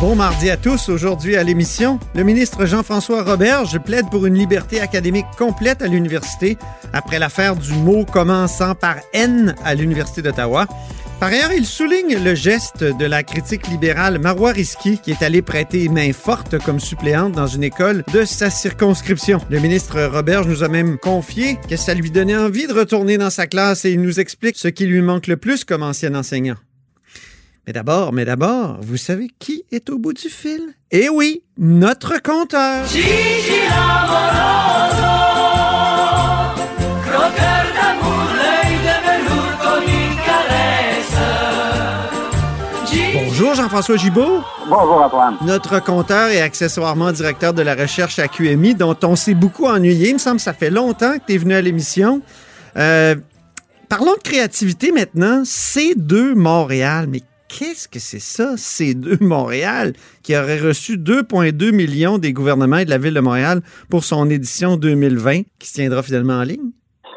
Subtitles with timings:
[0.00, 0.88] Bon mardi à tous.
[0.88, 6.56] Aujourd'hui à l'émission, le ministre Jean-François Roberge plaide pour une liberté académique complète à l'université
[6.94, 10.66] après l'affaire du mot commençant par N à l'Université d'Ottawa.
[11.20, 15.42] Par ailleurs, il souligne le geste de la critique libérale Marois Risky qui est allée
[15.42, 19.40] prêter main forte comme suppléante dans une école de sa circonscription.
[19.50, 23.28] Le ministre Roberge nous a même confié que ça lui donnait envie de retourner dans
[23.28, 26.56] sa classe et il nous explique ce qui lui manque le plus comme ancien enseignant.
[27.66, 30.60] Mais d'abord, mais d'abord, vous savez qui est au bout du fil?
[30.90, 32.84] Eh oui, notre compteur.
[43.14, 44.42] Bonjour Jean-François Gibault.
[44.68, 45.36] Bonjour Antoine.
[45.42, 50.10] Notre compteur et accessoirement directeur de la recherche à QMI, dont on s'est beaucoup ennuyé.
[50.10, 52.20] Il me semble que ça fait longtemps que tu es venu à l'émission.
[52.76, 53.16] Euh,
[53.88, 55.42] parlons de créativité maintenant.
[55.42, 57.06] C2 Montréal.
[57.08, 57.22] Mais
[57.58, 62.90] qu'est-ce que c'est ça, C2 Montréal, qui aurait reçu 2,2 millions des gouvernements et de
[62.90, 66.70] la Ville de Montréal pour son édition 2020, qui se tiendra finalement en ligne?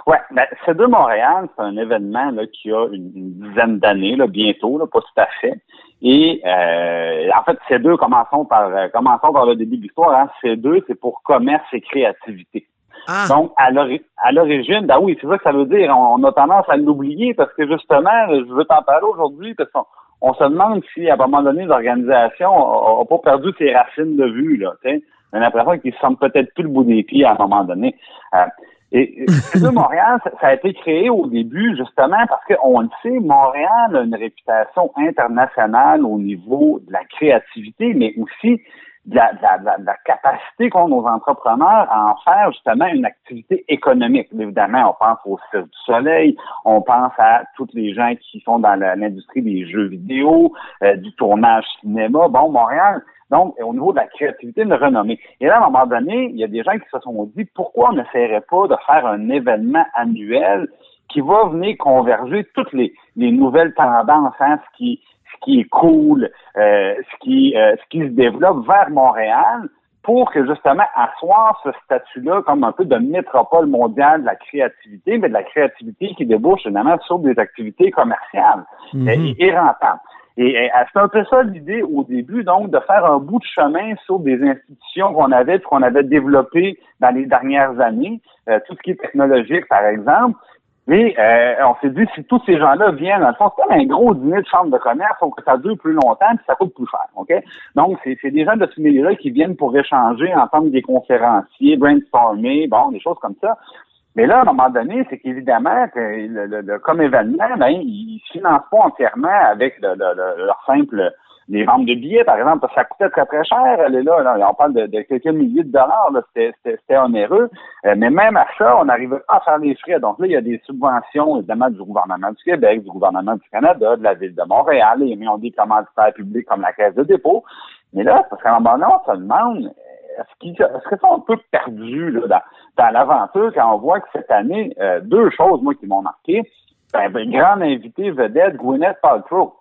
[0.07, 4.27] Oui, ben, C2 Montréal, c'est un événement là, qui a une, une dizaine d'années, là,
[4.27, 5.53] bientôt, là, pas tout à fait.
[6.01, 10.13] Et euh, en fait, C2, commençons par euh, commençons par le début de l'histoire.
[10.19, 10.29] Hein.
[10.43, 12.67] C2, c'est pour commerce et créativité.
[13.07, 15.93] Ah, Donc, à l'ori- à l'origine, ben oui, c'est ça que ça veut dire.
[15.97, 19.69] On, on a tendance à l'oublier parce que justement, je veux t'en parler aujourd'hui parce
[19.71, 19.85] qu'on
[20.23, 24.15] on se demande si, à un moment donné, l'organisation a, a pas perdu ses racines
[24.15, 24.55] de vue.
[24.55, 25.03] Là, tu sais.
[25.33, 27.65] on a l'impression qu'ils ne semblent peut-être plus le bout des pieds à un moment
[27.65, 27.93] donné.
[28.33, 28.45] Euh,
[28.93, 33.19] et C2 Montréal, ça, ça a été créé au début justement parce qu'on le sait,
[33.19, 38.61] Montréal a une réputation internationale au niveau de la créativité, mais aussi
[39.05, 42.51] de la, de la- de la- de la capacité qu'ont nos entrepreneurs à en faire
[42.51, 44.29] justement une activité économique.
[44.37, 48.59] Évidemment, on pense au Cirque du Soleil, on pense à tous les gens qui sont
[48.59, 50.53] dans la- l'industrie des jeux vidéo,
[50.83, 52.27] euh, du tournage cinéma.
[52.29, 55.19] Bon, Montréal, donc, au niveau de la créativité, une renommée.
[55.39, 57.45] Et là, à un moment donné, il y a des gens qui se sont dit,
[57.55, 60.67] pourquoi on n'essaierait pas de faire un événement annuel
[61.09, 65.01] qui va venir converger toutes les, les nouvelles tendances, hein, ce qui
[65.33, 69.69] ce qui est cool, euh, ce qui euh, ce qui se développe vers Montréal
[70.03, 75.17] pour que justement asseoir ce statut-là comme un peu de métropole mondiale de la créativité,
[75.17, 79.07] mais de la créativité qui débouche finalement sur des activités commerciales mhm.
[79.07, 80.01] et, et rentables.
[80.35, 83.45] Et, et c'est un peu ça l'idée au début, donc, de faire un bout de
[83.45, 88.19] chemin sur des institutions qu'on avait, qu'on avait développées dans les dernières années,
[88.49, 90.37] euh, tout ce qui est technologique, par exemple.
[90.89, 93.71] Et euh, on s'est dit, si tous ces gens-là viennent, dans le fond, c'est comme
[93.79, 96.55] un gros dîner de chambre de commerce, sauf que ça dure plus longtemps, puis ça
[96.55, 96.99] coûte plus cher.
[97.15, 97.31] OK?
[97.75, 102.67] Donc, c'est des gens de ce milieu-là qui viennent pour échanger, entendre des conférenciers, brainstormer,
[102.67, 103.57] bon, des choses comme ça.
[104.15, 108.21] Mais là, à un moment donné, c'est qu'évidemment, le, le- le- comme événement, ben, ils
[108.21, 111.11] ne financent pas entièrement avec le- leur simple
[111.49, 114.49] les ventes de billets, par exemple, ça coûtait très, très cher, aller là, là.
[114.49, 117.49] on parle de, de quelques milliers de dollars, c'était, onéreux.
[117.85, 119.99] Euh, mais même à ça, on n'arrivait pas à faire les frais.
[119.99, 123.49] Donc là, il y a des subventions, évidemment, du gouvernement du Québec, du gouvernement du
[123.51, 126.95] Canada, de la Ville de Montréal, et mais on dit commanditaires publics comme la Caisse
[126.95, 127.43] de dépôt.
[127.93, 129.65] Mais là, parce qu'à un moment donné, on se demande,
[130.17, 132.41] est-ce, qu'ils, est-ce que c'est un peu perdu là, dans,
[132.77, 136.41] dans l'aventure quand on voit que cette année, euh, deux choses, moi, qui m'ont marqué.
[136.93, 139.55] Ben, ben, grande invité vedette, Gwyneth Paltrow.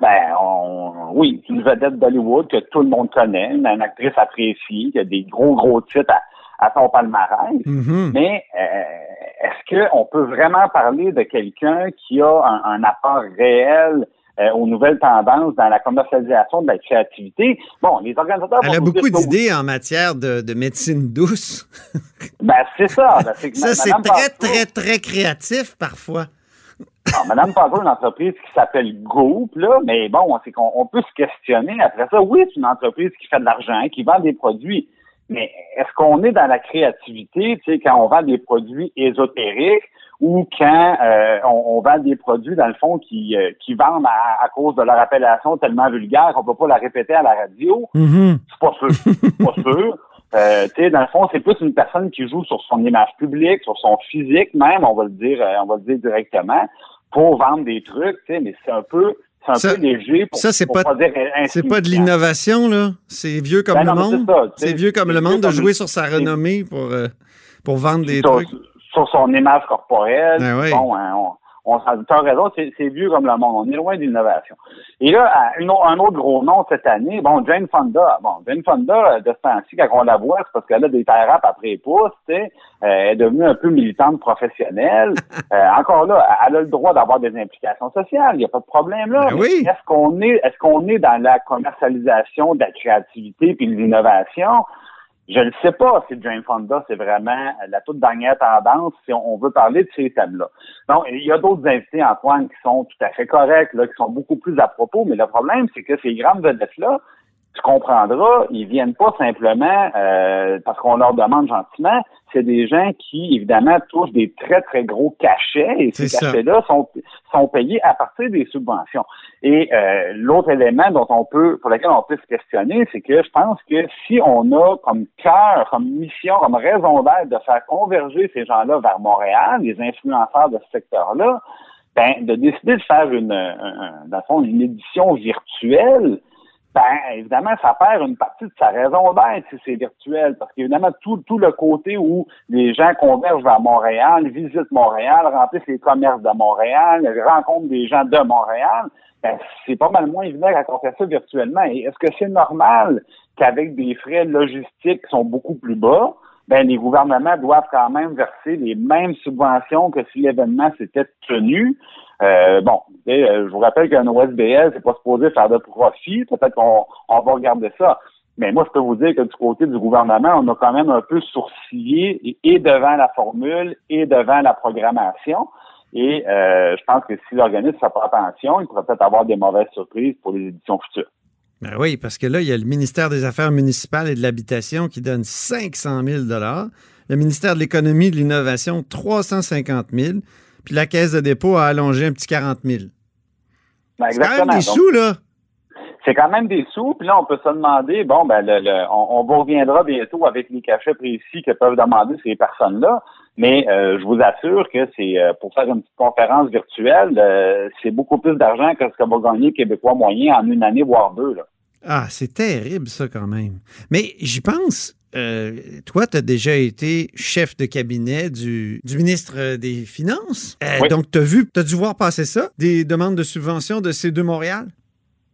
[0.00, 4.90] Ben, on, oui, c'est une vedette d'Hollywood que tout le monde connaît, une, actrice appréciée,
[4.92, 6.12] qui a des gros, gros titres
[6.58, 7.60] à, à son palmarès.
[7.64, 8.12] Mhm.
[8.12, 14.06] Mais euh, est-ce qu'on peut vraiment parler de quelqu'un qui a un, un apport réel
[14.38, 17.58] euh, aux nouvelles tendances dans la commercialisation de la créativité?
[17.80, 21.66] Bon, les organisateurs Elle a beaucoup d'idées en matière de, de médecine douce.
[22.42, 23.18] Ben, c'est ça.
[23.24, 26.26] Ben, Ça, c'est très, très, très créatif parfois.
[27.12, 31.02] Alors, Madame Paltrow, une entreprise qui s'appelle Goop, là, mais bon, c'est qu'on on peut
[31.02, 31.76] se questionner.
[31.80, 34.88] Après ça, oui, c'est une entreprise qui fait de l'argent, qui vend des produits.
[35.28, 39.82] Mais est-ce qu'on est dans la créativité, tu sais, quand on vend des produits ésotériques
[40.20, 44.06] ou quand euh, on, on vend des produits, dans le fond, qui, euh, qui vendent
[44.06, 47.34] à, à cause de leur appellation tellement vulgaire qu'on peut pas la répéter à la
[47.34, 47.88] radio?
[47.94, 48.38] Mhm.
[48.48, 48.88] C'est pas sûr.
[49.44, 49.98] pas sûr.
[50.36, 53.08] Euh, tu sais, dans le fond, c'est plus une personne qui joue sur son image
[53.18, 56.68] publique, sur son physique même, on va le dire, euh, on va le dire directement,
[57.10, 60.26] pour vendre des trucs, tu sais, mais c'est un peu, c'est un Ça- peu léger
[60.26, 61.10] pour, ça, c'est pas- dire
[61.46, 62.04] C'est pas de insignifiant.
[62.04, 62.90] l'innovation, là.
[63.08, 64.52] C'est vieux comme Ben le non, monde.
[64.56, 67.06] c'est vieux comme le monde de jouer sur sa renommée pour, euh,
[67.64, 68.48] pour vendre des sur, trucs.
[68.92, 70.38] sur son image corporelle.
[70.40, 70.70] Ben oui.
[70.70, 71.30] Bon, hein, on,
[71.66, 73.66] on as raison, c'est vieux comme le monde.
[73.66, 74.56] On est loin d'innovation.
[75.00, 78.18] Et là, un autre gros nom cette année, bon, Jane Fonda.
[78.22, 81.04] Bon, Jane Fonda, de ce temps-ci, quand on la voit, c'est parce qu'elle a des
[81.04, 82.52] terres après les pouces, tu sais.
[82.82, 85.14] Euh, elle est devenue un peu militante professionnelle.
[85.52, 88.34] Euh, encore là, elle a le droit d'avoir des implications sociales.
[88.34, 89.28] Il n'y a pas de problème là.
[89.30, 89.64] Ben oui.
[89.64, 94.64] Est-ce qu'on est, est-ce qu'on est dans la commercialisation de la créativité puis de l'innovation?
[95.28, 99.36] Je ne sais pas si Jane Fonda, c'est vraiment la toute dernière tendance si on
[99.38, 100.48] veut parler de ces thèmes-là.
[100.88, 103.94] Donc, il y a d'autres invités, Antoine, qui sont tout à fait corrects, là, qui
[103.96, 107.00] sont beaucoup plus à propos, mais le problème, c'est que ces grandes vedettes-là,
[107.56, 112.02] tu comprendras, ils viennent pas simplement euh, parce qu'on leur demande gentiment.
[112.32, 116.86] C'est des gens qui, évidemment, touchent des très, très gros cachets et ces cachets-là sont,
[117.32, 119.04] sont payés à partir des subventions.
[119.42, 123.22] Et euh, l'autre élément dont on peut, pour lequel on peut se questionner, c'est que
[123.22, 127.64] je pense que si on a comme cœur, comme mission, comme raison d'être de faire
[127.66, 131.40] converger ces gens-là vers Montréal, les influenceurs de ce secteur-là,
[131.94, 136.20] ben, de décider de faire une, dans le fond, une édition virtuelle,
[136.76, 140.36] ben, évidemment, ça perd une partie de sa raison d'être si c'est virtuel.
[140.38, 145.66] Parce qu'évidemment, tout, tout le côté où les gens convergent vers Montréal, visitent Montréal, remplissent
[145.68, 148.90] les commerces de Montréal, rencontrent des gens de Montréal,
[149.22, 151.64] ben, c'est pas mal moins évident quand ça virtuellement.
[151.64, 153.02] Et est-ce que c'est normal
[153.38, 156.14] qu'avec des frais logistiques qui sont beaucoup plus bas,
[156.48, 161.76] ben, les gouvernements doivent quand même verser les mêmes subventions que si l'événement s'était tenu.
[162.22, 166.24] Euh, bon, euh, je vous rappelle qu'un OSBL, c'est pas supposé faire de profit.
[166.24, 167.98] Peut-être qu'on on va regarder ça.
[168.38, 170.90] Mais moi, je peux vous dire que du côté du gouvernement, on a quand même
[170.90, 175.48] un peu sourcillé et, devant la formule et devant la programmation.
[175.92, 179.36] Et euh, je pense que si l'organisme fait pas attention, il pourrait peut-être avoir des
[179.36, 181.10] mauvaises surprises pour les éditions futures.
[181.62, 184.22] Ben oui, parce que là, il y a le ministère des Affaires municipales et de
[184.22, 186.22] l'Habitation qui donne 500 000
[187.08, 190.18] le ministère de l'Économie et de l'Innovation 350 000
[190.66, 192.90] puis la Caisse de dépôt a allongé un petit 40 000.
[193.98, 195.12] Ben, c'est quand même des sous, là.
[196.04, 199.24] C'est quand même des sous, puis là, on peut se demander, bon, ben, le, on,
[199.24, 203.02] vous reviendra bientôt avec les cachets précis que peuvent demander ces personnes-là,
[203.36, 207.68] mais euh, je vous assure que c'est euh, pour faire une petite conférence virtuelle, euh,
[207.82, 210.82] c'est beaucoup plus d'argent que ce que va gagner le Québécois moyen en une année,
[210.82, 211.34] voire deux.
[211.34, 211.46] Là.
[211.84, 213.60] Ah, c'est terrible, ça, quand même.
[213.90, 214.94] Mais j'y pense.
[215.14, 215.52] Euh,
[215.86, 220.58] toi, tu as déjà été chef de cabinet du, ministre des Finances.
[220.62, 223.80] Euh, donc, tu as vu, tu as dû voir passer ça, des demandes de subvention
[223.80, 224.66] de C2 Montréal?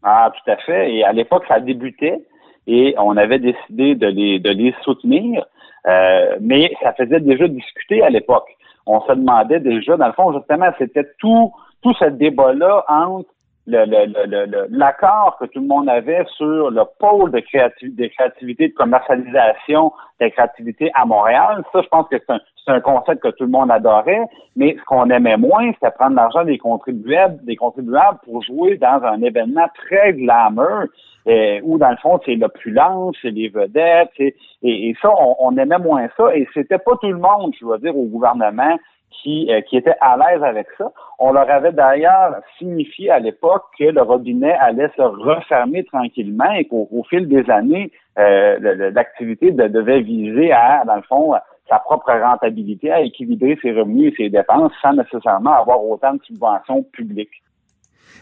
[0.03, 0.95] Ah, tout à fait.
[0.95, 2.21] Et à l'époque, ça débutait
[2.67, 5.45] et on avait décidé de les, de les soutenir,
[5.87, 8.49] euh, mais ça faisait déjà discuter à l'époque.
[8.87, 11.53] On se demandait déjà, dans le fond, justement, c'était tout,
[11.83, 13.29] tout ce débat-là entre
[13.67, 20.91] l'accord que tout le monde avait sur le pôle de, créativité, de commercialisation de créativité
[20.95, 21.63] à Montréal.
[21.73, 22.41] Ça, je pense que c'est un,
[22.75, 24.27] un, concept que tout le monde adorait,
[24.57, 29.01] mais ce qu'on aimait moins, c'était prendre l'argent des contribuables, des contribuables pour jouer dans
[29.05, 30.87] un événement très glamour,
[31.29, 35.57] euh, où dans le fond, c'est l'opulence, c'est les vedettes, et, et, ça, on, on
[35.57, 38.77] aimait moins ça, et c'était pas tout le monde, je dois dire, au gouvernement
[39.23, 40.93] qui, euh, étaient à l'aise avec ça.
[41.19, 46.67] On leur avait d'ailleurs signifié à l'époque que le robinet allait se refermer tranquillement et
[46.67, 51.33] qu'au fil des années, euh, l'activité devait viser à, dans le fond,
[51.69, 56.23] sa propre rentabilité, à équilibrer ses revenus et ses dépenses sans nécessairement avoir autant de
[56.25, 57.43] subventions publiques.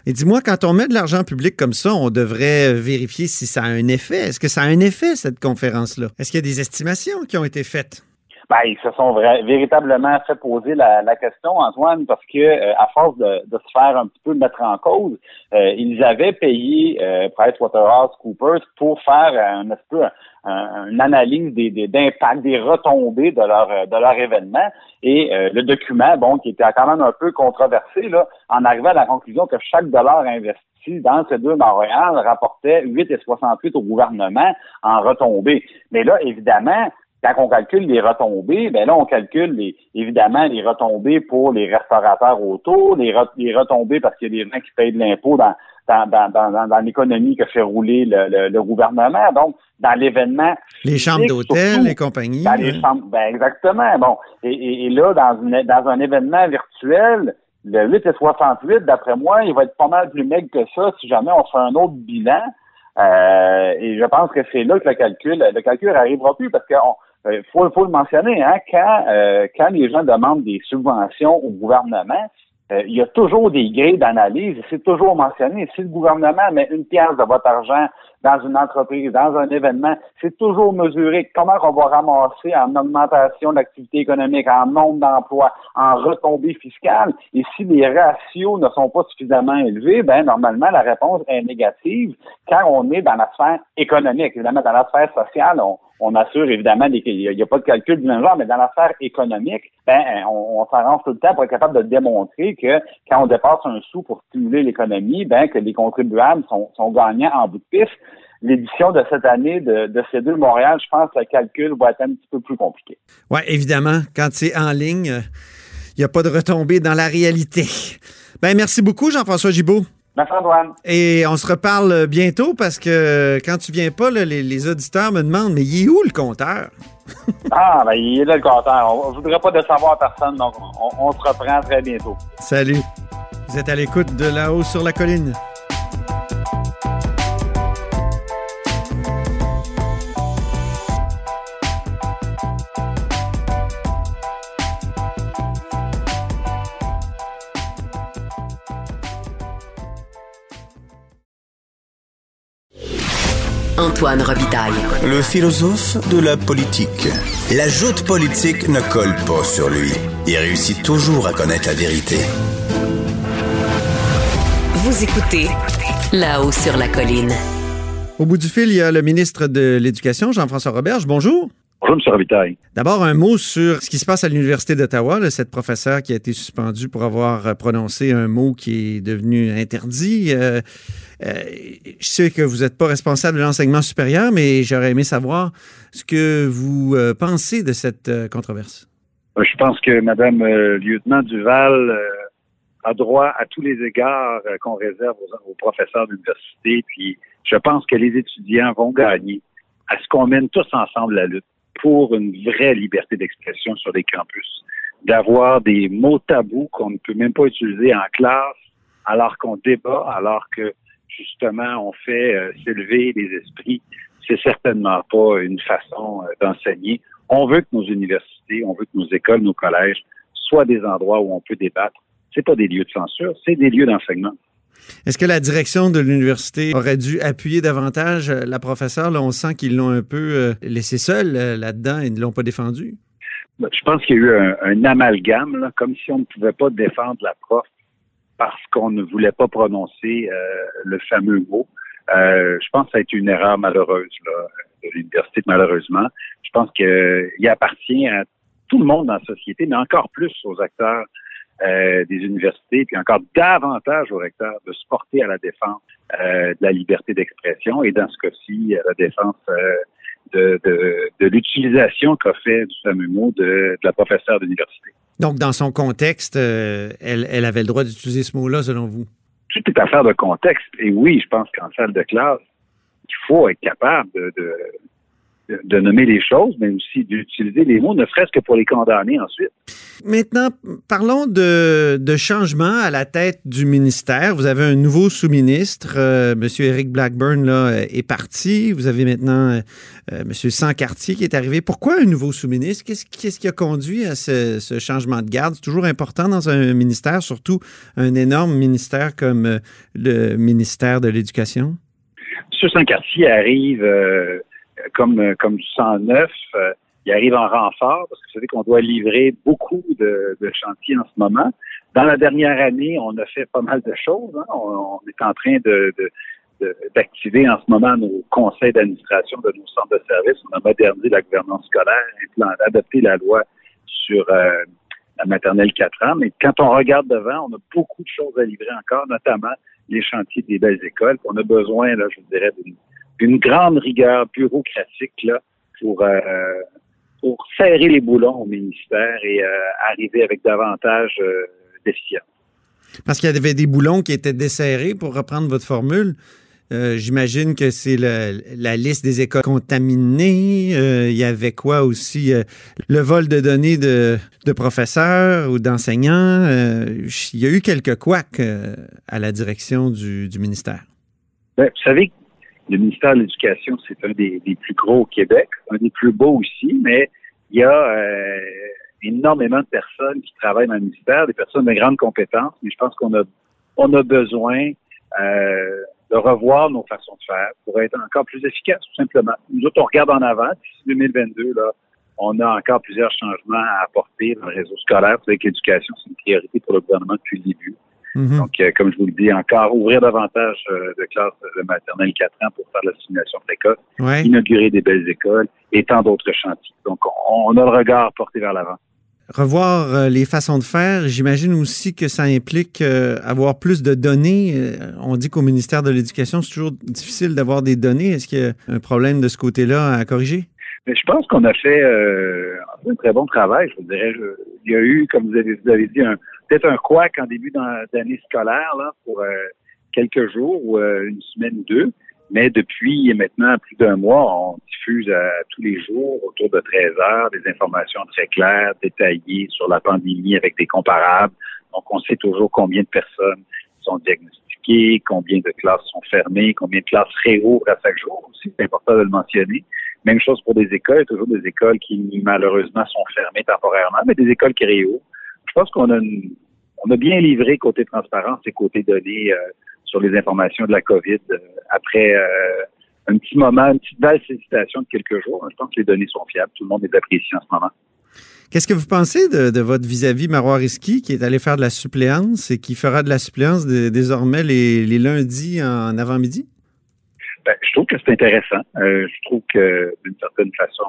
[0.05, 3.63] Et dis-moi, quand on met de l'argent public comme ça, on devrait vérifier si ça
[3.63, 4.29] a un effet.
[4.29, 6.07] Est-ce que ça a un effet, cette conférence-là?
[6.17, 8.03] Est-ce qu'il y a des estimations qui ont été faites?
[8.51, 13.17] Ben, ils se sont véritablement fait poser la, question, Antoine, parce que euh, à force
[13.17, 15.17] de, se faire un petit peu mettre en cause,
[15.53, 20.03] euh, ils avaient payé euh, PricewaterhouseCoopers pour faire un, peu
[20.43, 24.67] une analyse des, d'impact, des, retombées de leur de leur événement.
[25.01, 28.93] Et le document, bon, qui était quand même un peu controversé, là, en arrivait à
[28.93, 34.53] la conclusion que chaque dollar investi dans ces deux Montréal rapportait 8,68 au gouvernement
[34.83, 35.63] en retombées.
[35.91, 36.91] Mais là, évidemment,
[37.23, 41.73] quand on calcule les retombées, ben là, on calcule les, évidemment les retombées pour les
[41.73, 45.37] restaurateurs autour, les, les retombées parce qu'il y a des gens qui payent de l'impôt
[45.37, 45.53] dans,
[45.87, 49.31] dans, dans, dans, l'économie que fait rouler le, le, gouvernement.
[49.33, 50.55] Donc, dans l'événement.
[50.83, 52.43] Les chambres d'hôtel, les compagnies.
[52.43, 53.97] Dans les chambres, ben exactement.
[53.99, 54.17] Bon.
[54.43, 57.35] Et, et, là, dans, une, dans un événement virtuel,
[57.65, 60.91] le 8 et 68, d'après moi, il va être pas mal plus maigre que ça
[60.99, 62.41] si jamais on fait un autre bilan.
[62.99, 66.65] Euh, et je pense que c'est là que le calcul, le calcul arrivera plus parce
[66.67, 71.35] qu'on il euh, faut, le mentionner, hein, quand, euh, quand les gens demandent des subventions
[71.35, 72.29] au gouvernement,
[72.71, 75.69] euh, il y a toujours des grilles d'analyse c'est toujours mentionné.
[75.75, 77.87] Si le gouvernement met une pièce de votre argent
[78.23, 83.51] dans une entreprise, dans un événement, c'est toujours mesuré comment on va ramasser en augmentation
[83.51, 87.13] d'activité économique, en nombre d'emplois, en retombées fiscales?
[87.33, 92.15] Et si les ratios ne sont pas suffisamment élevés, ben normalement la réponse est négative
[92.47, 94.33] car on est dans la sphère économique.
[94.35, 98.01] Évidemment, dans la sphère sociale, on, on assure évidemment qu'il n'y a, pas de calcul
[98.01, 101.33] du même genre, mais dans la sphère économique, ben, on, on s'arrange tout le temps
[101.35, 102.79] pour être capable de démontrer que
[103.09, 107.31] quand on dépasse un sou pour stimuler l'économie, ben, que les contribuables sont, sont gagnants
[107.33, 107.97] en bout de piste
[108.41, 112.01] l'édition de cette année de, de C2 Montréal, je pense que le calcul va être
[112.01, 112.97] un petit peu plus compliqué.
[113.29, 115.21] Oui, évidemment, quand c'est en ligne,
[115.95, 117.65] il n'y a pas de retombée dans la réalité.
[118.41, 119.83] Ben, merci beaucoup, Jean-François Gibault.
[120.17, 120.73] Merci, Antoine.
[120.83, 125.53] Et on se reparle bientôt parce que quand tu viens pas, les, auditeurs me demandent
[125.53, 126.69] Mais il est où le compteur?
[127.51, 128.93] ah, ben il est là le compteur.
[128.93, 132.17] On ne voudrait pas décevoir personne, donc on, on se reprend très bientôt.
[132.39, 132.81] Salut.
[133.47, 135.33] Vous êtes à l'écoute de là-haut sur la colline.
[154.01, 154.73] Antoine Robitaille.
[155.07, 157.07] Le philosophe de la politique.
[157.55, 159.91] La joute politique ne colle pas sur lui.
[160.25, 162.17] Il réussit toujours à connaître la vérité.
[164.73, 165.49] Vous écoutez
[166.13, 167.31] là-haut sur la colline.
[168.17, 171.05] Au bout du fil, il y a le ministre de l'Éducation, Jean-François Roberge.
[171.05, 171.51] Bonjour.
[171.81, 172.11] Bonjour, M.
[172.13, 172.57] Robitaille.
[172.75, 176.15] D'abord, un mot sur ce qui se passe à l'Université d'Ottawa, cette professeure qui a
[176.15, 180.27] été suspendue pour avoir prononcé un mot qui est devenu interdit.
[180.29, 180.61] Euh,
[181.25, 181.33] euh,
[181.99, 185.53] je sais que vous n'êtes pas responsable de l'enseignement supérieur, mais j'aurais aimé savoir
[185.91, 188.87] ce que vous euh, pensez de cette controverse.
[189.37, 190.45] Je pense que Mme
[190.75, 191.97] lieutenant Duval
[192.83, 196.83] a droit à tous les égards qu'on réserve aux, aux professeurs d'université.
[196.87, 199.41] Puis, je pense que les étudiants vont gagner
[199.87, 201.43] à ce qu'on mène tous ensemble la lutte
[201.81, 204.63] pour une vraie liberté d'expression sur les campus,
[205.03, 208.55] d'avoir des mots tabous qu'on ne peut même pas utiliser en classe
[209.05, 210.73] alors qu'on débat, alors que
[211.07, 213.81] justement on fait euh, s'élever les esprits.
[214.27, 217.01] C'est certainement pas une façon euh, d'enseigner.
[217.29, 221.21] On veut que nos universités, on veut que nos écoles, nos collèges soient des endroits
[221.21, 221.99] où on peut débattre.
[222.33, 224.33] C'est pas des lieux de censure, c'est des lieux d'enseignement.
[225.05, 229.11] Est-ce que la direction de l'université aurait dû appuyer davantage euh, la professeure?
[229.15, 232.43] On sent qu'ils l'ont un peu euh, laissé seule euh, là-dedans et ne l'ont pas
[232.43, 232.95] défendu.
[233.59, 236.69] Ben, je pense qu'il y a eu un, amalgame, comme si on ne pouvait pas
[236.69, 237.65] défendre la prof
[238.37, 240.27] parce qu'on ne voulait pas prononcer
[240.83, 241.67] le fameux mot.
[242.11, 244.09] je pense que ça a été une erreur malheureuse
[244.83, 246.07] de l'université, malheureusement.
[246.41, 248.23] Je pense qu'il appartient à
[248.67, 251.05] tout le monde dans la société, mais encore plus aux acteurs
[251.63, 255.81] euh, des universités, puis encore davantage aux recteurs de se porter à la défense
[256.19, 259.53] euh, de la liberté d'expression et dans ce cas-ci, à la défense euh,
[260.33, 260.59] de,
[261.19, 264.91] de, l'utilisation qu'a fait du fameux mot de, la professeure d'université.
[265.19, 269.05] Donc, dans son contexte, elle, elle avait le droit d'utiliser ce mot-là, selon vous?
[269.49, 270.65] Tout est affaire de contexte.
[270.79, 272.39] Et oui, je pense qu'en salle de classe,
[273.07, 274.55] il faut être capable de, de
[275.79, 279.51] nommer les choses, mais aussi d'utiliser les mots, ne serait-ce que pour les condamner ensuite.
[280.05, 280.49] Maintenant,
[280.87, 284.35] parlons de, de changement à la tête du ministère.
[284.35, 286.47] Vous avez un nouveau sous-ministre, euh, M.
[286.59, 288.71] Eric Blackburn là, est parti.
[288.71, 289.61] Vous avez maintenant euh,
[290.11, 290.33] euh, M.
[290.33, 291.61] Sancartier qui est arrivé.
[291.61, 292.83] Pourquoi un nouveau sous-ministre?
[292.83, 295.53] Qu'est-ce, qu'est-ce qui a conduit à ce, ce, changement de garde?
[295.55, 297.59] C'est toujours important dans un ministère, surtout
[297.95, 299.59] un énorme ministère comme
[299.93, 301.77] le ministère de l'Éducation.
[302.61, 302.69] M.
[302.69, 304.39] Sancartier arrive euh,
[304.93, 306.73] comme du 109, euh,
[307.05, 311.03] il arrive en renfort parce que vous savez qu'on doit livrer beaucoup de, chantiers en
[311.03, 311.51] ce moment.
[311.95, 314.35] Dans la dernière année, on a fait pas mal de choses.
[314.37, 314.45] Hein.
[314.53, 315.93] On, est en train de,
[316.95, 320.41] d'activer en ce moment nos conseils d'administration de nos centres de services.
[320.51, 323.43] On a modernisé la gouvernance scolaire, adapté la loi
[323.87, 324.63] sur euh,
[325.17, 326.15] la maternelle 4 ans.
[326.15, 329.53] Mais quand on regarde devant, on a beaucoup de choses à livrer encore, notamment
[329.89, 331.17] les chantiers des belles écoles.
[331.25, 332.75] On a besoin, là, je dirais, d'une
[333.21, 335.39] une grande rigueur bureaucratique là,
[335.79, 336.19] pour, euh,
[337.21, 339.47] pour serrer les boulons au ministère et euh,
[339.91, 341.45] arriver avec davantage euh,
[341.85, 342.23] d'efficience.
[343.05, 346.15] Parce qu'il y avait des boulons qui étaient desserrés, pour reprendre votre formule.
[346.73, 350.69] J'imagine que c'est la liste des écoles contaminées.
[351.09, 352.31] il y avait quoi aussi?
[352.87, 356.47] le vol de données de, de professeurs ou d'enseignants.
[356.47, 358.41] il y a eu quelques couacs
[359.09, 360.85] à la direction du, du ministère.
[361.57, 362.09] Ben, vous savez,
[362.71, 366.39] le ministère de l'Éducation, c'est un des, plus gros au Québec, un des plus beaux
[366.39, 367.09] aussi, mais
[367.51, 368.39] il y a, euh,
[369.03, 372.77] énormément de personnes qui travaillent dans le ministère, des personnes de grandes compétences, mais je
[372.77, 373.23] pense qu'on a,
[373.75, 374.71] on a besoin
[375.19, 379.33] euh, de revoir nos façons de faire pour être encore plus efficaces, tout simplement.
[379.49, 380.49] Nous autres, on regarde en avant.
[380.49, 381.71] D'ici 2022, là,
[382.19, 385.17] on a encore plusieurs changements à apporter dans le réseau scolaire.
[385.17, 387.75] Vous savez que l'éducation, c'est une priorité pour le gouvernement depuis le début.
[388.15, 388.37] Mhm.
[388.39, 392.11] Donc, euh, comme je vous le dis, encore ouvrir davantage euh, de classes de maternelle
[392.17, 394.23] 4 ans pour faire de la simulation précoce, Ouais.
[394.23, 396.75] inaugurer des belles écoles et tant d'autres chantiers.
[396.85, 396.99] Donc,
[397.29, 398.75] on, on a le regard porté vers l'avant.
[399.33, 402.81] Revoir euh, les façons de faire, j'imagine aussi que ça implique
[403.23, 404.53] avoir plus de données.
[405.01, 408.09] On dit qu'au ministère de l'Éducation, c'est toujours difficile d'avoir des données.
[408.09, 410.49] Est-ce qu'il y a un problème de ce côté-là à corriger?
[410.85, 411.81] Mais je pense qu'on a fait
[412.89, 414.11] un très bon travail, je vous dirais.
[414.13, 416.17] Je- il y a eu, comme vous avez, vous avez dit, un-
[416.51, 419.47] peut-être un couac en début d'an- d'année scolaire là, pour euh,
[419.93, 421.91] quelques jours ou euh, une semaine ou deux.
[422.29, 425.13] Mais depuis maintenant plus d'un mois, on diffuse
[425.49, 430.37] tous les jours, autour de 13 heures, des informations très claires, détaillées sur la pandémie
[430.37, 431.33] avec des comparables.
[431.73, 433.43] Donc, on sait toujours combien de personnes
[433.81, 438.31] sont diagnostiquées, combien de classes sont fermées, combien de classes réouvrent à chaque jour.
[438.41, 439.65] C'est important de le mentionner.
[440.05, 444.29] Même chose pour des écoles, toujours des écoles qui malheureusement sont fermées temporairement, mais des
[444.29, 445.01] écoles qui réouvrent.
[445.53, 446.33] Je pense qu'on a une-
[446.85, 449.37] on a bien livré côté transparence et côté données euh,
[449.83, 451.37] sur les informations de la COVID euh,
[451.69, 452.63] après euh,
[453.07, 455.45] un petit moment, une petite belle sollicitation de quelques jours.
[455.51, 456.51] Je pense que les données sont fiables.
[456.55, 457.69] Tout le monde les apprécie en ce moment.
[458.49, 461.61] Qu'est-ce que vous pensez de, de votre vis-à-vis Marois Risky, qui est allé faire de
[461.61, 466.47] la suppléance et qui fera de la suppléance de- désormais les, les lundis en avant-midi?
[467.45, 468.61] Ben, je trouve que c'est intéressant.
[468.77, 470.83] Euh, je trouve que d'une certaine façon,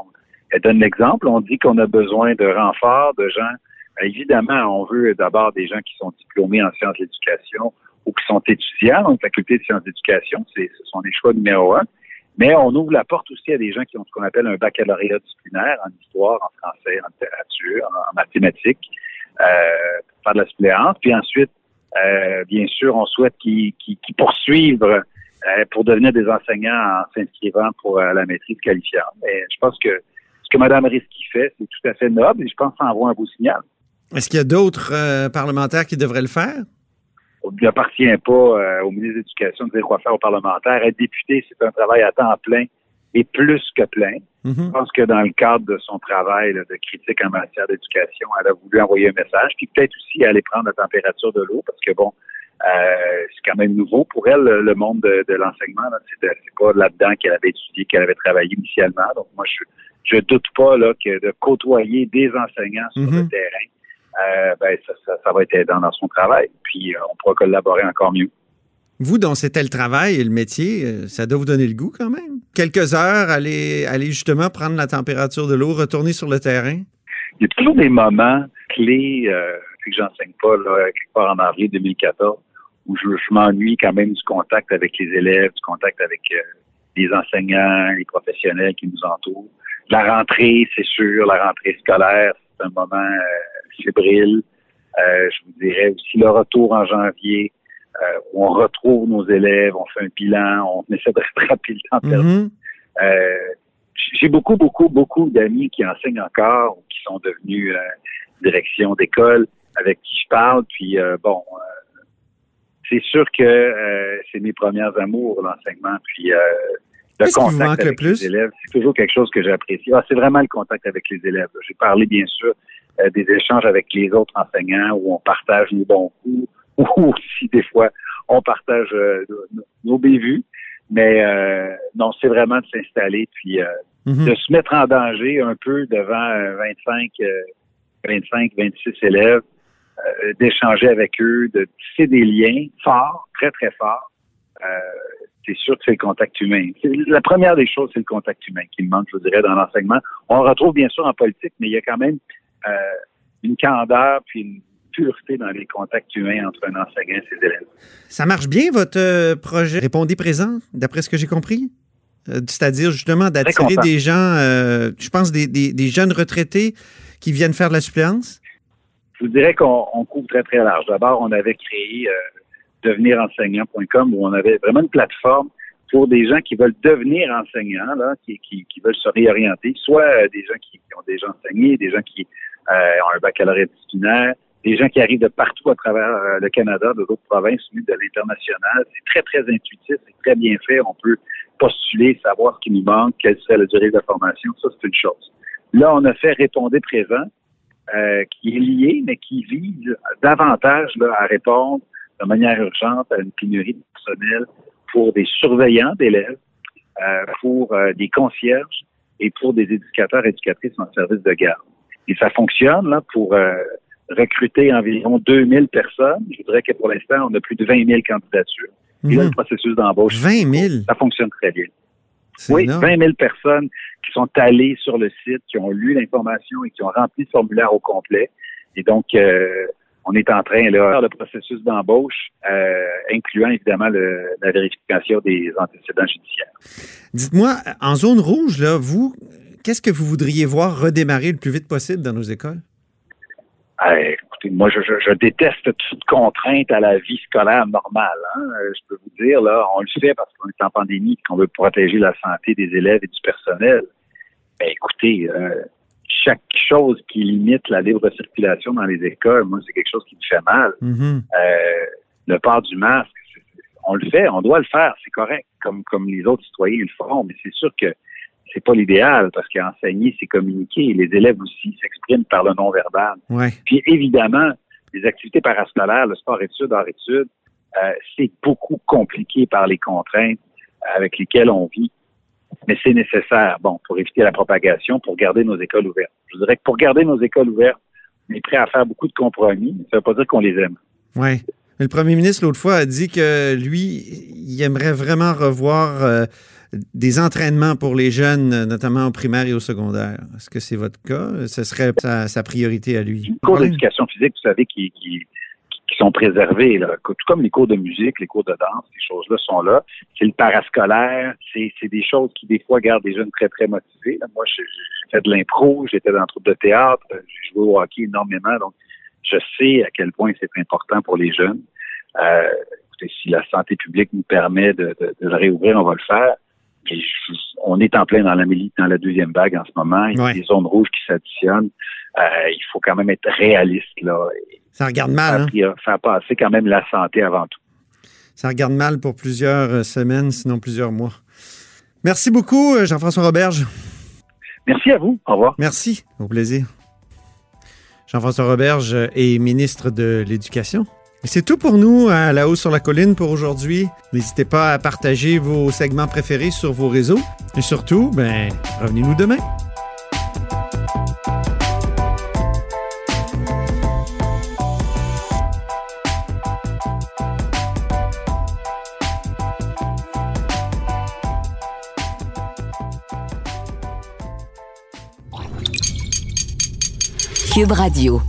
[0.50, 1.26] elle donne l'exemple.
[1.28, 3.54] On dit qu'on a besoin de renforts, de gens.
[4.02, 7.72] Évidemment, on veut d'abord des gens qui sont diplômés en sciences de l'éducation
[8.04, 10.44] ou qui sont étudiants en faculté de sciences d'éducation.
[10.54, 11.82] Ce sont les choix numéro un.
[12.38, 14.56] Mais on ouvre la porte aussi à des gens qui ont ce qu'on appelle un
[14.56, 18.90] baccalauréat disciplinaire en histoire, en français, en littérature, en, mathématiques,
[19.40, 19.44] euh,
[20.08, 20.96] pour faire de la suppléance.
[21.00, 21.50] Puis ensuite,
[22.02, 23.74] euh, bien sûr, on souhaite qu'ils
[24.16, 29.14] poursuivent euh, pour devenir des enseignants en s'inscrivant pour euh, la maîtrise qualifiante.
[29.28, 30.00] Et je pense que
[30.42, 32.84] ce que Mme Risky fait, c'est tout à fait noble et je pense que ça
[32.84, 33.60] envoie un beau signal.
[34.14, 36.62] Est-ce qu'il y a d'autres euh, parlementaires qui devraient le faire?
[37.44, 40.82] Il n'appartient pas euh, au ministre de l'Éducation de dire quoi faire aux parlementaires.
[40.84, 42.64] Être député, c'est un travail à temps plein
[43.14, 44.14] et plus que plein.
[44.44, 44.54] Mhm.
[44.66, 48.28] Je pense que dans le cadre de son travail là, de critique en matière d'éducation,
[48.40, 51.62] elle a voulu envoyer un message, puis peut-être aussi aller prendre la température de l'eau,
[51.66, 52.12] parce que bon,
[52.64, 55.82] euh, c'est quand même nouveau pour elle, le monde de, de l'enseignement.
[56.20, 59.08] C'est pas là-dedans qu'elle avait étudié, qu'elle avait travaillé initialement.
[59.16, 59.64] Donc moi, je
[60.04, 63.28] je doute pas là, que de côtoyer des enseignants sur le Mhm.
[63.28, 63.66] terrain,
[64.20, 66.48] euh, ben, ça, ça, ça va être aidant dans son travail.
[66.64, 68.30] Puis euh, on pourra collaborer encore mieux.
[68.98, 71.92] Vous, dont c'était le travail et le métier, euh, ça doit vous donner le goût
[71.96, 72.40] quand même.
[72.54, 76.78] Quelques heures, aller, aller justement prendre la température de l'eau, retourner sur le terrain.
[77.40, 81.32] il y a toujours des moments clés, euh, depuis que j'enseigne pas, là, quelque part
[81.32, 82.38] en avril 2014,
[82.86, 86.40] où je, je m'ennuie quand même du contact avec les élèves, du contact avec euh,
[86.96, 89.48] les enseignants, les professionnels qui nous entourent.
[89.90, 94.42] La rentrée, c'est sûr, la rentrée scolaire, c'est un moment euh, fébrile.
[94.98, 97.52] Euh, je vous dirais aussi le retour en janvier,
[97.96, 101.80] euh, où on retrouve nos élèves, on fait un bilan, on essaie de rattraper le
[101.90, 102.26] temps perdu.
[102.26, 102.50] Mhm.
[103.02, 103.38] Euh,
[104.14, 107.74] j'ai beaucoup, beaucoup, beaucoup d'amis qui enseignent encore ou qui sont devenus
[108.42, 110.64] direction d'école avec qui je parle.
[110.64, 111.42] Puis bon,
[112.88, 115.96] c'est sûr que c'est mes premières amours, l'enseignement.
[116.04, 116.32] Puis
[117.20, 118.20] le contact le avec plus?
[118.20, 119.90] les élèves, c'est toujours quelque chose que j'apprécie.
[119.92, 121.48] Ah, c'est vraiment le contact avec les élèves.
[121.66, 122.54] J'ai parlé, bien sûr,
[123.00, 126.48] euh, des échanges avec les autres enseignants où on partage nos bons coups,
[126.96, 127.90] ou aussi des fois
[128.28, 130.42] on partage euh, nos, nos bévues.
[130.90, 133.66] Mais euh, non, c'est vraiment de s'installer puis euh,
[134.06, 134.26] Mhm.
[134.26, 137.42] de se mettre en danger un peu devant euh, 25, euh,
[138.08, 139.42] 25, 26 élèves,
[139.98, 144.10] euh, d'échanger avec eux, de tisser des liens forts, très, très forts.
[144.64, 144.66] Euh,
[145.46, 146.68] c'est sûr que c'est le contact humain.
[147.06, 149.98] La première des choses, c'est le contact humain qui manque, je vous dirais, dans l'enseignement.
[150.28, 152.18] On le retrouve bien sûr en politique, mais il y a quand même
[152.68, 152.72] euh,
[153.42, 154.60] une candeur puis une
[154.92, 157.64] pureté dans les contacts humains entre un enseignant et ses élèves.
[158.08, 159.78] Ça marche bien, votre euh, projet?
[159.78, 161.70] Répondez présent, d'après ce que j'ai compris?
[162.28, 166.74] Euh, C'est-à-dire justement d'attirer des gens, euh, je pense, des, des- des jeunes retraités
[167.20, 168.40] qui viennent faire de la suppléance?
[169.18, 170.84] je vous dirais qu'on on couvre très, très large.
[170.88, 172.12] D'abord, on avait créé euh,
[172.82, 175.48] devenirenseignant.com où on avait vraiment une plateforme
[175.90, 180.26] pour des gens qui veulent devenir enseignants, là, qui, qui, qui veulent se réorienter, soit
[180.32, 182.26] des gens qui, qui ont déjà enseigné, des gens qui
[182.70, 186.92] ont un baccalauréat disciplinaire, des gens qui arrivent de partout à travers euh, le Canada,
[186.94, 188.84] de d'autres provinces, venus de l'international.
[188.94, 190.80] C'est très, très intuitif, c'est très bien fait.
[190.80, 191.16] On peut
[191.58, 194.52] postuler, savoir ce qui nous manque, quelle serait la durée de la formation.
[194.60, 195.32] Ça, c'est une chose.
[195.72, 197.24] Là, on a fait répondre présent
[197.94, 201.82] euh, qui est lié, mais qui vise davantage là, à répondre
[202.20, 204.46] de manière urgente à une pénurie de personnel
[204.92, 206.38] pour des surveillants d'élèves,
[207.02, 208.84] euh, pour euh, des concierges
[209.18, 211.62] et pour des éducateurs éducatrices en service de garde.
[212.08, 213.54] Et ça fonctionne là, pour euh,
[214.10, 216.24] recruter environ 2000 personnes.
[216.30, 218.68] Je voudrais que pour l'instant, on a plus de 20 000 candidatures.
[219.08, 219.28] Et là, Mhm.
[219.28, 220.82] le processus d'embauche, 20 000.
[220.88, 221.64] ça fonctionne très bien.
[222.48, 222.80] Oui, énorme.
[222.82, 223.68] 20 000 personnes
[224.04, 227.30] qui sont allées sur le site, qui ont lu l'information et qui ont rempli le
[227.30, 228.30] formulaire au complet.
[228.76, 229.66] Et donc, euh,
[230.04, 235.20] on est en train de faire le processus d'embauche, euh, incluant évidemment le- la vérification
[235.24, 236.52] des antécédents judiciaires.
[237.14, 239.14] Dites-moi, en zone rouge, là, vous,
[239.62, 242.60] qu'est-ce que vous voudriez voir redémarrer le plus vite possible dans nos écoles?
[243.86, 248.08] Euh, écoutez, moi, je, je- je déteste toute contrainte à la vie scolaire normale.
[248.36, 248.40] hein.
[248.60, 251.22] Euh, Je peux vous dire, là, on le fait parce qu'on est en pandémie et
[251.28, 253.82] qu'on veut protéger la santé des élèves et du personnel.
[254.60, 255.64] Mais écoutez, euh,
[256.06, 260.14] chaque chose qui limite la libre circulation dans les écoles, moi, c'est quelque chose qui
[260.16, 260.72] me fait mal.
[260.80, 261.22] Mhm.
[261.40, 261.86] Euh,
[262.28, 263.10] le port du masque,
[263.84, 266.88] on le fait, on doit le faire, c'est correct, comme, comme les autres citoyens le
[266.96, 267.92] font, mais c'est sûr que
[268.52, 270.92] c'est pas l'idéal parce qu'enseigner, c'est communiquer.
[270.94, 273.14] Les élèves aussi s'expriment par le non-verbal.
[273.30, 273.50] Ouais.
[273.64, 274.52] Puis évidemment,
[274.92, 277.28] les activités parascolaires, le sport-études, hors-études,
[277.82, 280.38] euh, c'est beaucoup compliqué par les contraintes
[280.96, 281.90] avec lesquelles on vit.
[282.68, 286.12] Mais c'est nécessaire, bon, pour éviter la propagation, pour garder nos écoles ouvertes.
[286.32, 287.80] Je dirais que pour garder nos écoles ouvertes,
[288.30, 289.74] on est prêt à faire beaucoup de compromis.
[289.90, 290.76] Ça ne veut pas dire qu'on les aime.
[291.16, 291.42] Oui.
[291.78, 294.04] Le premier ministre, l'autre fois, a dit que lui,
[294.36, 296.26] il aimerait vraiment revoir euh,
[296.94, 300.18] des entraînements pour les jeunes, notamment au primaire et au secondaire.
[300.36, 301.46] Est-ce que c'est votre cas?
[301.46, 303.22] Ce serait sa, sa priorité à lui?
[303.28, 305.26] Les cours d'éducation physique, vous savez, qui, qui,
[305.88, 306.96] qui sont préservés, là.
[307.04, 309.84] tout comme les cours de musique, les cours de danse, ces choses-là sont là.
[310.18, 314.18] C'est le parascolaire, c'est des choses qui, des fois, gardent des jeunes très, très motivés.
[314.34, 314.64] Moi, j'ai
[315.10, 318.72] fait de l'impro, j'étais dans un troupe de théâtre, j'ai joué au hockey énormément, donc
[319.22, 321.60] je sais à quel point c'est important pour les jeunes.
[322.22, 322.48] Euh,
[323.20, 326.36] si la santé publique nous permet de, de, de le réouvrir, on va le faire.
[326.90, 327.32] Et je-
[327.64, 330.06] on est en plein dans la, dans la deuxième vague en ce moment.
[330.06, 330.34] Il y a Ouais.
[330.34, 331.70] des zones rouges qui s'additionnent.
[332.18, 334.18] Euh, il faut quand même être réaliste là,
[334.72, 335.74] Ça regarde mal, hein?
[335.84, 337.58] faire, passer quand même la santé avant tout.
[338.34, 341.12] Ça regarde mal pour plusieurs euh, semaines, sinon plusieurs mois.
[342.04, 343.64] Merci beaucoup, euh, Jean-François Roberge.
[344.66, 345.18] Merci à vous.
[345.26, 345.54] Au revoir.
[345.58, 346.04] Merci.
[346.18, 346.66] Au plaisir.
[348.08, 350.84] Jean-François Roberge est ministre de l'Éducation.
[351.24, 353.88] C'est tout pour nous à La Haut sur la Colline pour aujourd'hui.
[354.12, 357.20] N'hésitez pas à partager vos segments préférés sur vos réseaux.
[357.56, 359.38] Et surtout, ben, revenez-nous demain.
[377.54, 378.20] Cube Radio.